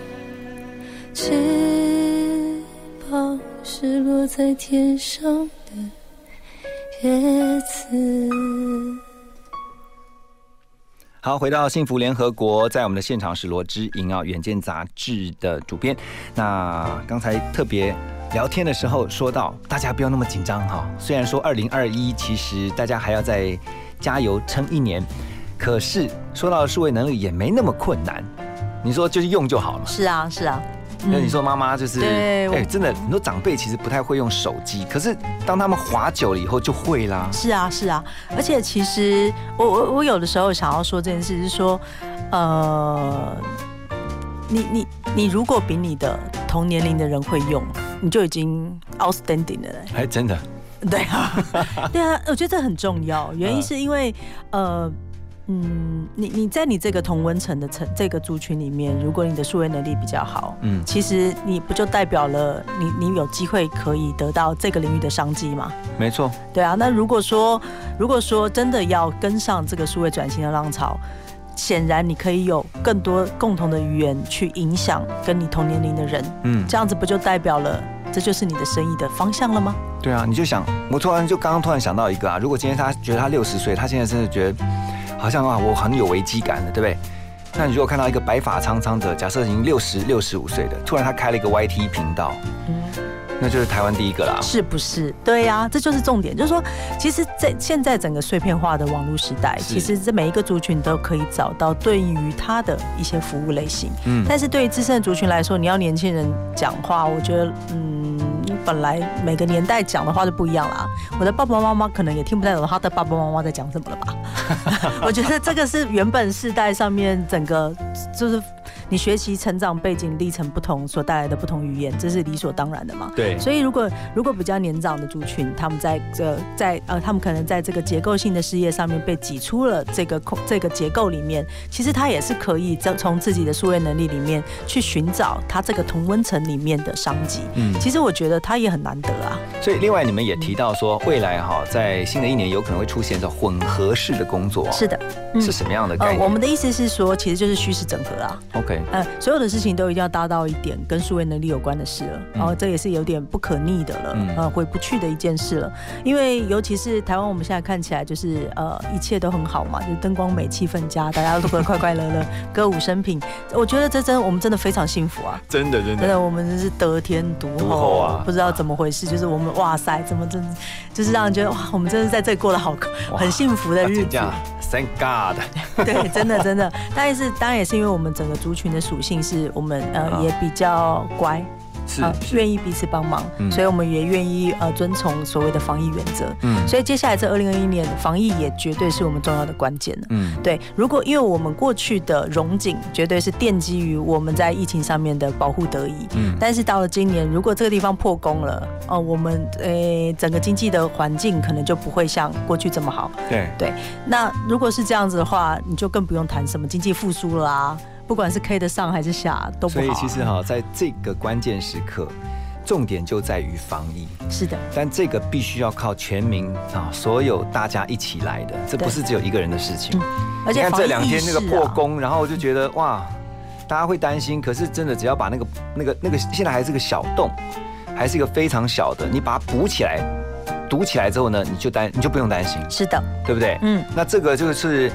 [4.27, 5.71] 在天上的。
[7.03, 7.87] 叶子。
[11.23, 15.95] 好，回到幸福联合国，在我们的现场是罗之莹啊，《远见》杂志的主编。
[16.33, 17.95] 那刚才特别
[18.33, 20.89] 聊天的时候说到，大家不要那么紧张哈。
[20.97, 23.57] 虽然说二零二一，其实大家还要再
[23.99, 25.03] 加油撑一年，
[25.59, 28.23] 可是说到数位能力也没那么困难。
[28.83, 29.85] 你说就是用就好了。
[29.85, 30.61] 是啊，是啊。
[31.03, 37.27] 那你说妈妈就是，对，哎，真的很多长辈其实不太会用手机，可是当他们滑久了以后就会啦。
[37.31, 38.03] 是啊，是啊，
[38.35, 41.79] 而且其实我我我有的时候想要说这件事是说，
[42.31, 43.35] 呃，
[44.47, 47.63] 你你你如果比你的同年龄的人会用，
[47.99, 49.79] 你就已经 outstanding 了嘞。
[49.95, 50.37] 哎，真的。
[50.89, 51.31] 对啊，
[51.91, 54.13] 对啊，我觉得这很重要，原因是因为
[54.51, 54.91] 呃。
[55.53, 65.69] 嗯，你你在你这个同温层的层这个族群里面，如果你的数位能力比较好，嗯，其实你不就代表了你你有机会可以得到这个领域的商机吗？
[65.97, 66.75] 没错，对啊。
[66.79, 67.61] 那如果说
[67.99, 70.97] 如果说真的要跟上这个数位转型的浪潮，
[71.55, 79.75] 显然你可以有更多共同的语言去影响跟你同年龄的人，嗯，这样子不就代表了这就是你的生意的方向了吗？
[80.01, 84.65] 对啊，你就想，我突然就刚刚突然想到一个啊，如果今天他觉得他六十岁，他现在真的觉得
[85.21, 86.97] 好像啊，我很有危机感的，对不对？
[87.55, 92.33] 那你如果看到一个白发苍苍的，假设已经六十六十五岁的，突然他开了一个 YT 频道，
[92.67, 92.81] 嗯，
[93.39, 95.13] 那就是台湾第一个啦，是不是？
[95.23, 96.63] 对呀，这就是重点，就是说，
[96.97, 108.20] 其实，在现在整个碎片化的网络时代，其实这每一个族群都可以找到对于他的一些服务类型，嗯，但是对于资深的族群来说，你要年轻人讲话，我觉得，嗯。
[108.65, 110.87] 本来每个年代讲的话就不一样啦，
[111.19, 114.15] 我的爸爸妈妈可能也听不太懂他的爸爸妈妈在讲什么了吧？
[115.03, 117.73] 我觉得这个是原本世代上面整个
[118.17, 118.41] 就是。
[118.91, 123.09] 你学习成长背景历程不同所带来的不同语言，这是理所当然的嘛？
[123.15, 123.39] 对。
[123.39, 137.39] 所以如果如果比较年长的族群，他们在这在呃，他们可能在这个结构性的事业上面被挤出了这个空这个结构里面，其实他也是可以从从自己的数位能力里面去寻找他这个同温层里面的商机。
[137.55, 137.73] 嗯。
[137.79, 139.39] 其实我觉得他也很难得啊。
[139.61, 144.69] 所以另外你们也提到说，未来哈在新的一年有可能会出现的混合式的工作。
[144.69, 144.99] 是的。
[145.39, 146.19] 是什么样的概念？
[146.21, 148.37] 我们的意思是说，其实就是虚实整合啊。
[148.55, 148.80] OK。
[148.91, 155.71] 嗯，所有的事情都一定要搭到一点跟数位能力有关的事了，然后这也是有点不可逆的了，呃，回不去的一件事了。
[156.03, 163.21] 因为尤其是台湾，我们现在看起来就是呃，一切都很好嘛，就灯光美、气氛佳，大家都会快快乐乐、 歌舞升平。
[163.53, 165.39] 我觉得这真，我们真的非常幸福啊！
[165.47, 168.23] 真的，真的，真的，我们真是得天独厚啊！
[168.25, 170.43] 不知道怎么回事，就是我们哇塞，怎么真，
[170.93, 172.75] 就是让人觉得哇，我们真的在这里过得好
[173.15, 174.19] 很幸福的日子。
[174.71, 175.35] Thank God！
[175.85, 181.43] 对，真的真的，但是当然也是因为我们整个族群的属性是我们呃也比较乖。
[181.87, 182.01] 是
[182.31, 186.33] 愿意彼此帮忙，所以我们也愿意呃遵从所谓的防疫原则。
[186.43, 190.07] 嗯，所以接下来这二零二一年防疫也绝对是我们重要的关键了。
[190.11, 196.07] 嗯，对，如果因为我们过去的融景绝对是奠基于我们在疫情上面的保护得宜。
[196.15, 203.11] 嗯，但是到了今年，如果这个地方破功了，哦，我们呃整个经济的环境可能就不会像过去这么好。
[203.27, 203.73] 对对，
[204.05, 207.77] 那如果是这样子的话，你就更不用谈什么经济复苏了啊。
[208.11, 209.85] 不管是 K 的上还是下都不好。
[209.85, 212.05] 所以其实哈，在这个关键时刻，
[212.65, 214.05] 重点就在于防疫。
[214.29, 214.57] 是的。
[214.75, 219.97] 但这个必须要靠全民啊，所有大家一起来的，这不是只有一个人的事情。
[220.45, 223.01] 而且看这两天那个破功，然后我就觉得哇，
[223.65, 224.41] 大家会担心。
[224.41, 227.31] 可是真的，只要把那个那个那个现在还是个小洞，
[227.95, 230.01] 还是一个非常小的，你把它补起来，
[230.69, 232.59] 堵起来之后呢，你就担你就不用担心。
[232.69, 233.57] 是的，对不对？
[233.61, 233.81] 嗯。
[233.95, 234.91] 那这个就是。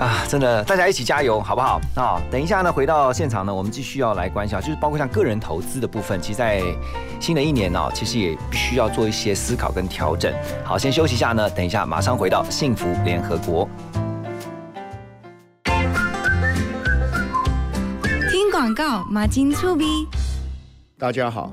[0.00, 1.78] 啊，真的，大家一起加油，好不好？
[1.94, 6.62] 啊，等一下呢，回到现场呢，我们继续要来关心，就是包括像个人投资的部分，其实，在
[7.20, 10.32] 新的一年呢，其实也必须要做一些思考跟调整。
[10.64, 13.68] 好，先休息一下呢，等一下马上回到幸福联合国。
[18.30, 20.08] 听广告，马金粗逼。
[20.98, 21.52] 大家好，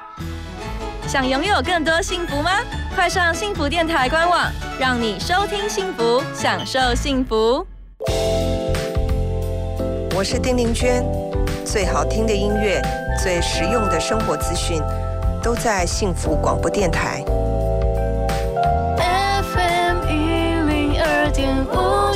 [1.11, 2.51] 想拥有更多幸福吗？
[2.95, 4.49] 快上幸福电台官网，
[4.79, 7.67] 让你收听幸福，享受幸福。
[10.15, 11.03] 我是丁玲娟，
[11.65, 12.81] 最好听的音乐，
[13.21, 14.81] 最实用的生活资讯，
[15.43, 17.21] 都在幸福广播电台。
[18.95, 20.13] FM 一
[20.63, 22.15] 零二点五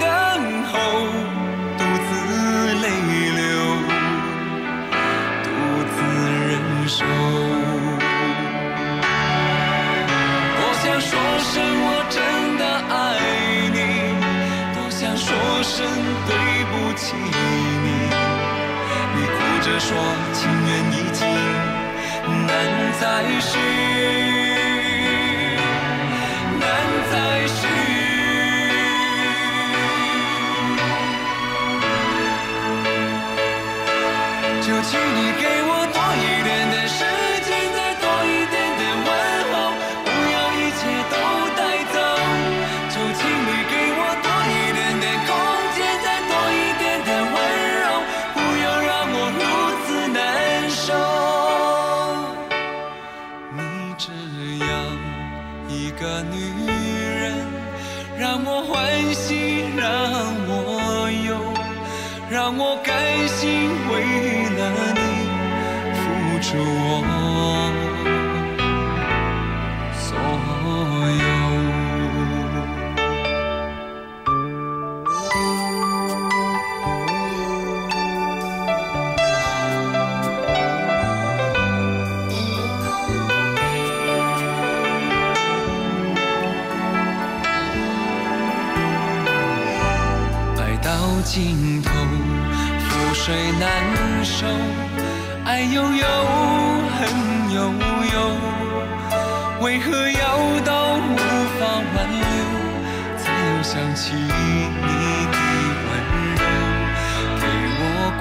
[6.91, 7.05] 手。
[10.57, 11.53] 多想说声
[11.87, 12.17] 我真
[12.59, 12.93] 的爱
[13.75, 13.79] 你，
[14.75, 15.25] 多想说
[15.63, 15.73] 声
[16.27, 16.29] 对
[16.69, 17.87] 不起你。
[19.15, 19.89] 你哭着说
[20.33, 21.19] 情缘已尽，
[22.45, 22.49] 难
[22.99, 23.03] 再
[23.39, 23.51] 续。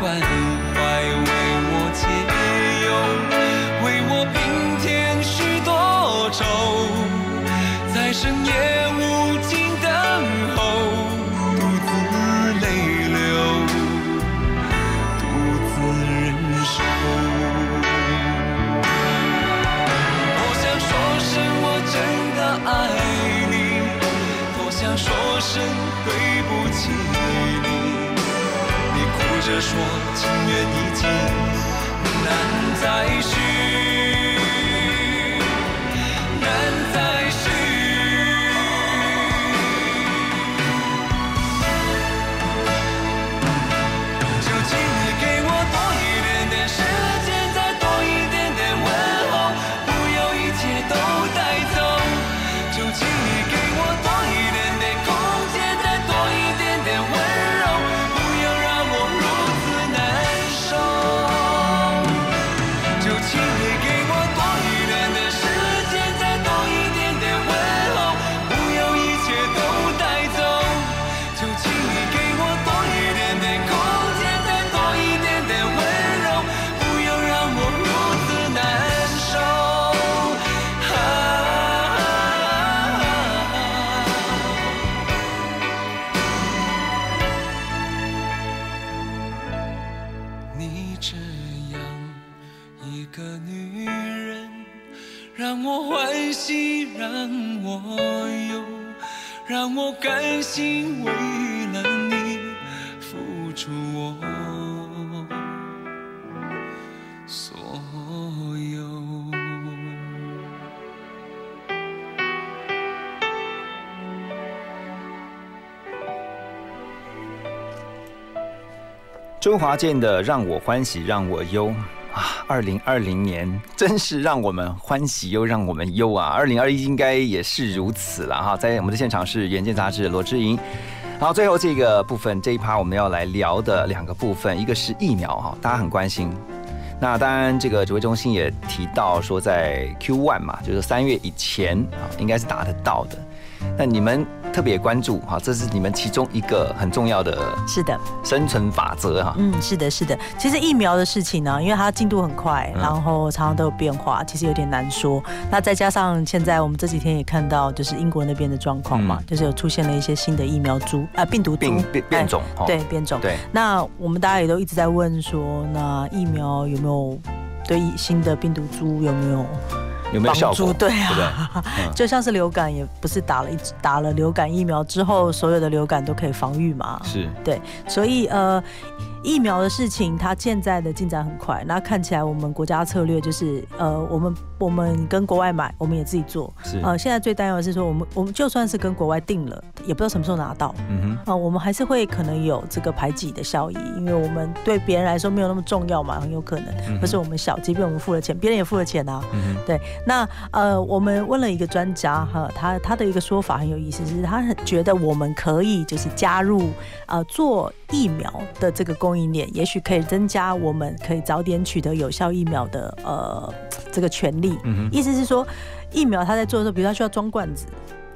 [0.01, 1.31] 关怀为
[1.73, 2.03] 我解
[2.87, 2.89] 忧
[3.85, 4.35] 为我平
[4.81, 5.71] 添许多
[6.33, 6.41] 愁
[7.93, 8.51] 在深夜
[8.97, 8.99] 无
[9.43, 9.51] 尽
[9.83, 9.85] 等
[10.57, 10.59] 候
[11.45, 11.91] 独自
[12.61, 12.65] 泪
[13.13, 13.19] 流
[15.21, 15.23] 独
[15.69, 15.73] 自
[16.09, 16.33] 忍
[16.65, 16.73] 受。
[20.35, 20.89] 多想说
[21.21, 21.31] 声
[21.61, 21.95] 我真
[22.39, 22.73] 的爱
[23.51, 23.55] 你
[24.57, 25.07] 多想说
[25.41, 25.53] 声
[26.07, 26.09] 对
[26.49, 26.81] 不起
[27.63, 28.00] 你。
[29.51, 29.77] 着说
[30.15, 31.11] 情缘已尽，
[32.25, 32.31] 难
[32.81, 33.40] 再续。
[100.53, 101.13] 心为
[101.67, 102.41] 了你
[102.99, 104.17] 付出我
[107.25, 107.57] 所
[108.59, 108.81] 有。
[119.39, 121.69] 周华健的《让我欢喜让我忧》。
[122.51, 126.31] 二零二零年真是让我们欢喜又让我们忧啊！
[126.31, 128.57] 二零二一应该也是如此了哈。
[128.57, 130.59] 在我们的现场是《原件杂志》罗志莹。
[131.21, 136.29] 好，最后这个部分这一趴我们要来聊的两个部分，一个是疫苗哈，大家很关心。
[137.01, 143.17] 那当然，这个指挥中心也提到说，在 Q one 嘛，就是三月以前啊，应该是打得到的。
[143.79, 149.35] 那你们特别关注哈，这是你们其中一个很重要的，是的，生存法则哈。
[149.39, 150.19] 嗯，是的，是的。
[150.39, 155.23] 其实疫苗的事情呢，因为它进度很快，嗯然后常常都有变化，其实有点难说。
[155.51, 163.21] 那再加上现在我们这几天也看到，就是英国那边的状况嘛，就是有出现了一些新的疫苗株啊、病毒病变变种对变种。
[163.21, 167.19] 对，那我们大家也都一直在问说，那疫苗有没有
[167.67, 169.47] 对新的病毒株有没有？
[170.13, 170.57] 有没有效果？
[170.57, 177.01] 帮助对啊， 嗯就像是流感，也不是打了一打了流感疫苗之后，所有的流感都可以防御嘛？
[177.05, 178.63] 是对，所以呃，
[179.23, 186.53] 疫苗的事情它现在的进展很快，那看起来我们国家策略就是呃，我们我们跟国外买，我们也自己做。
[186.63, 190.75] 是呃，现在最担忧的是说，我们我们就算是跟国外订了，也不知道什么时候拿到。
[190.91, 199.25] 嗯哼啊、我们还是会可能有这个排挤的效益，因为我们对别人来说没有那么重要嘛，很有可能，嗯哼或是我们小，即便我们付了钱，别人也付了钱啊。
[199.33, 206.69] 嗯对，那呃，我们问了一个专家哈，他他的一个说法很有意思，是他很觉得我们可以就是加入
[207.07, 213.55] 呃做疫苗的这个供应链，也许可以增加我们可以早点取得有效疫苗的呃
[213.91, 214.50] 这个权利。
[214.65, 215.47] 嗯意思是说，
[215.93, 217.67] 疫苗它在做的时候，比如它需要装罐子。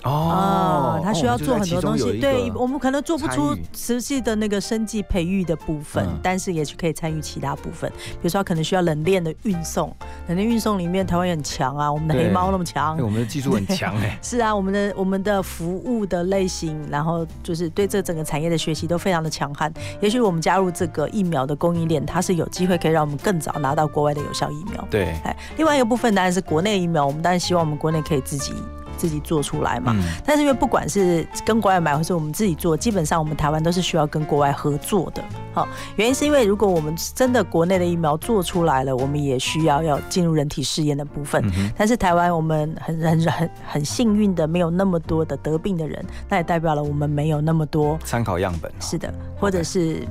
[0.05, 9.95] 哦啊，它需要做很多东西，对我们可能做不出实际的那个生计培育的部分，嗯但是也许可以参与其他部分，比如说它可能需要冷链的运送，
[10.29, 19.73] 冷链运送里面台湾也很强啊，我们的黑猫那么强哎，我们的技术很强哎 是啊，我们的我们的服务的类型，然后就是对这整个产业的学习都非常的强悍。
[20.01, 24.87] 也许我们加入这个疫苗的供应链，它是有机会可以让我们更早拿到国外的有效疫苗。
[24.91, 28.53] 对，哎，另外一个部分当然是国内疫苗，我们当然希望我们国内可以自己。
[28.97, 35.23] 自己做出来嘛，嗯但是因为不管是跟国外买，或是我们自己做，基本上我们台湾都是需要跟国外合作的。
[35.53, 41.43] 好，原因是因为如果我们真的国内的疫苗做出来了，我们也需要要进入人体试验的部分。
[41.57, 48.73] 嗯但是台湾我们很很很很幸运的没有那么多的得病的人，那也代表了我们没有那么多参考样本。
[48.81, 50.07] 是的，或者是。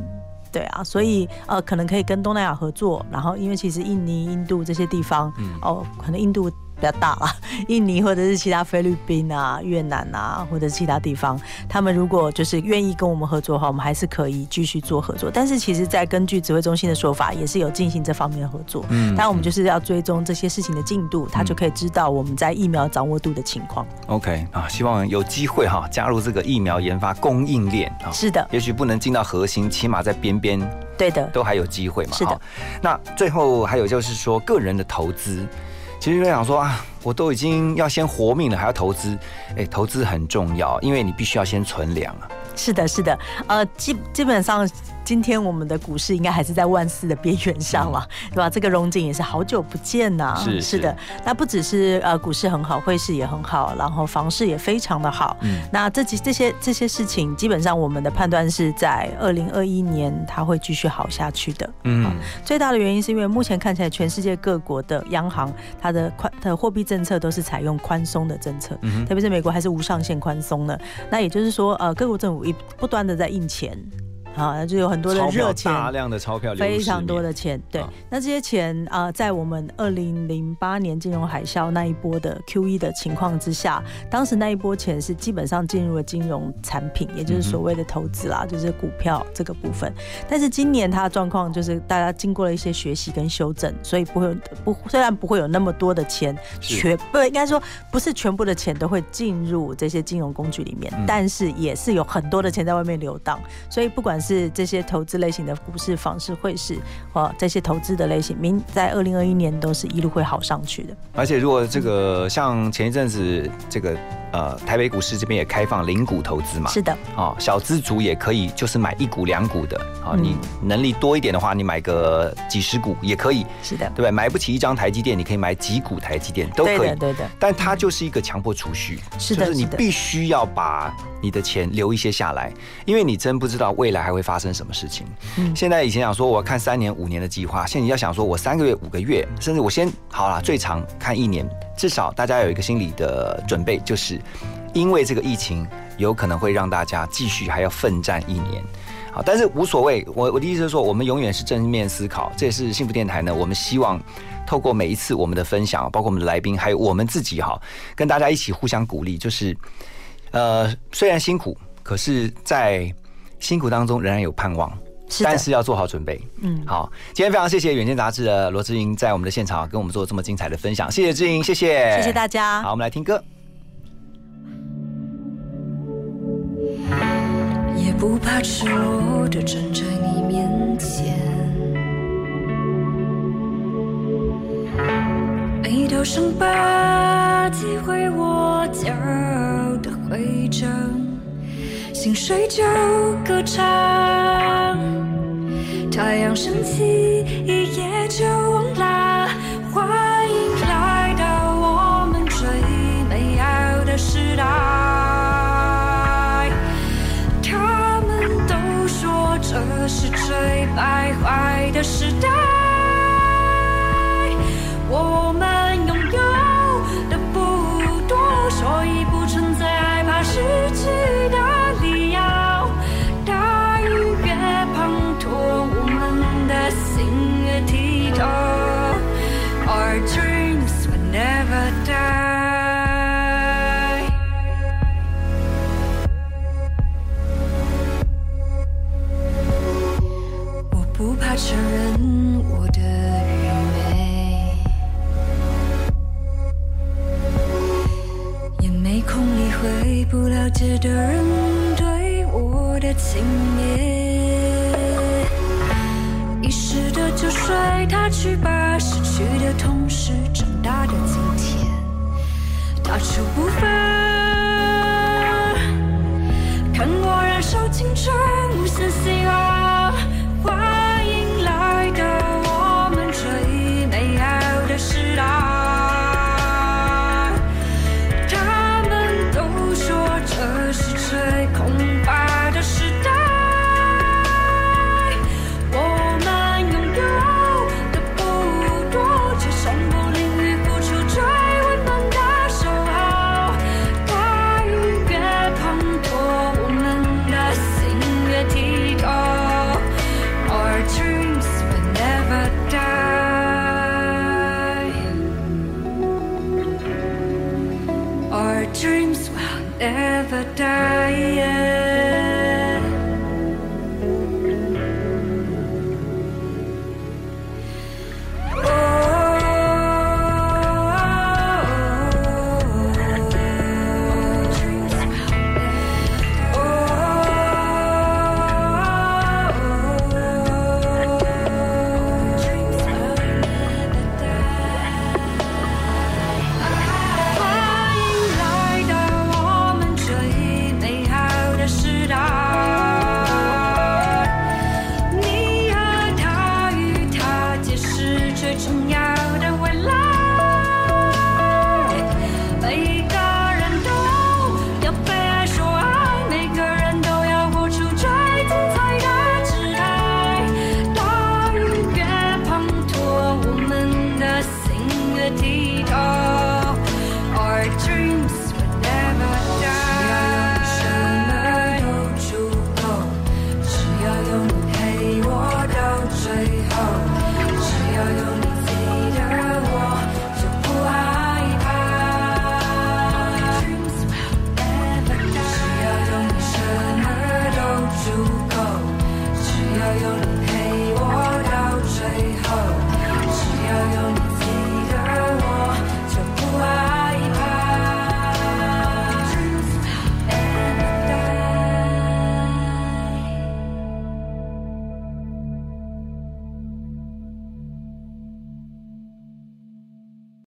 [0.52, 6.48] 对啊，所以呃，可能可以跟东南亚合作，然后因为其实印尼、印度这些地方，嗯哦，可能印度
[6.84, 7.34] 比较大啦，
[7.70, 15.32] 印尼或者是其他菲律宾啊、越南啊，或者是其他地方，他们如果就是愿意跟我们合作的话，我们还是可以继续做合作。
[15.34, 18.84] 但是其实，在根据指挥中心的说法，也是有进行这方面的合作。
[18.90, 23.88] 嗯嗯，但我们就是要追踪这些事情的进度，他就可以知道我们在疫苗掌握度的情况。
[24.08, 28.12] OK 啊，希望有机会哈加入这个疫苗研发供应链啊。
[28.12, 30.60] 是的，也许不能进到核心，起码在边边
[30.98, 32.12] 对的，都还有机会嘛。
[32.12, 32.42] 是的。
[32.82, 35.48] 那最后还有就是说个人的投资，
[36.04, 39.18] 其实就想说啊，我都已经要先活命了，还要投资，
[39.56, 42.28] 哎，投资很重要，因为你必须要先存粮啊。
[42.56, 44.70] 是的，是的，呃，基基本上
[45.04, 48.50] 今天我们的股市应该还是在万四的边缘上嘛，对吧？
[48.50, 50.96] 这个融景也是好久不见呐、是是的，
[51.26, 55.36] 那不只是呃股市很好，汇市也很好，然后房市也非常的好。
[55.42, 61.70] 嗯那这几这些这些事情，基本上我们的判断是在二零二一年它会继续好下去的。
[61.84, 62.10] 嗯，
[62.46, 65.52] 最大的原因是因为目前看起来，全世界各国的央行
[65.82, 70.80] 它的宽它的货币政策都是采用宽松的政策，嗯特别是美国还是无上限宽松的。
[71.10, 72.43] 那也就是说，呃，各国政府一
[72.78, 73.78] 不断的在印钱。
[74.36, 77.62] 啊，就有很多的热钱，大量的钞票非常多的钱。
[77.72, 89.94] 对，那这些钱啊、呃在我们二零零八年金融海啸那一波的 Q E 的情况之下，当时那一波钱是基本上进入了金融产品，也就是所谓的投资啦，就是股票这个部分。
[90.28, 97.62] 但是今年它的状况就是大家经过了一些学习跟修正，所以不会有不虽然不会有那么多的钱全不应该说
[97.92, 101.06] 不是全部的钱都会进入这些金融工具里面，嗯。
[101.08, 106.78] 但是也是有很多的钱在外面流荡，所以不管是这些投资类型的股市、房市、汇市，
[107.12, 110.96] 哦，这些投资的类型，明在二零二一年都是一路会好上去的。
[111.14, 113.98] 而且如果这个像前一阵子这个
[114.32, 120.24] 呃台北股市这边也开放零股投资嘛，是的，哦，小资族也可以就是买一股两股的，啊、嗯。
[120.24, 124.12] 你能力多一点的话，你买个几十股也可以，是的，对不对？
[124.12, 127.30] 买不起一张台积电，你可以买几股台积电都可以，对的对的。
[127.38, 132.54] 但它就是一个强迫储蓄，是的就是你必须要把你的钱留一些下来，
[132.86, 135.06] 因为你真不知道未来还会发生什么事情。
[135.38, 141.48] 嗯现在以前想说我看三年五年的计划，现在你要想说我三个月五个月，甚至我先好啦，最长看一年，
[141.78, 144.20] 至少大家有一个心理的准备，就是
[144.74, 148.64] 因为这个疫情有可能会让大家继续还要奋战一年。
[149.12, 150.04] 好，但是无所谓。
[150.16, 153.32] 我我的意思是说，我们永远是正面思考，这也是幸福电台呢。
[153.32, 154.02] 我们希望
[154.48, 157.62] 透过每一次我们的分享，包括我们的来宾，还有我们自己哈，
[157.96, 159.16] 跟大家一起互相鼓励。
[159.16, 159.56] 就是，
[160.32, 162.92] 呃，虽然辛苦，可是在
[163.44, 164.72] 辛苦当中仍然有盼望。
[165.10, 166.20] 是但是要做好准备。
[166.42, 172.64] 嗯，好，今天非常谢谢《远见》杂志的罗志英在我们的现场跟我们做这么精彩的分享，谢谢志英，谢谢，谢谢大家。
[172.64, 173.22] 好，我们来听歌。
[177.76, 181.14] 也不怕赤裸的站在你面前。
[185.62, 190.70] 每道伤疤击毁我骄傲的徽章，
[192.04, 192.62] 心睡就
[193.26, 193.64] 歌唱。
[195.90, 196.84] 太阳升起，
[197.46, 198.93] 一夜就忘了。
[309.84, 310.93] ever die.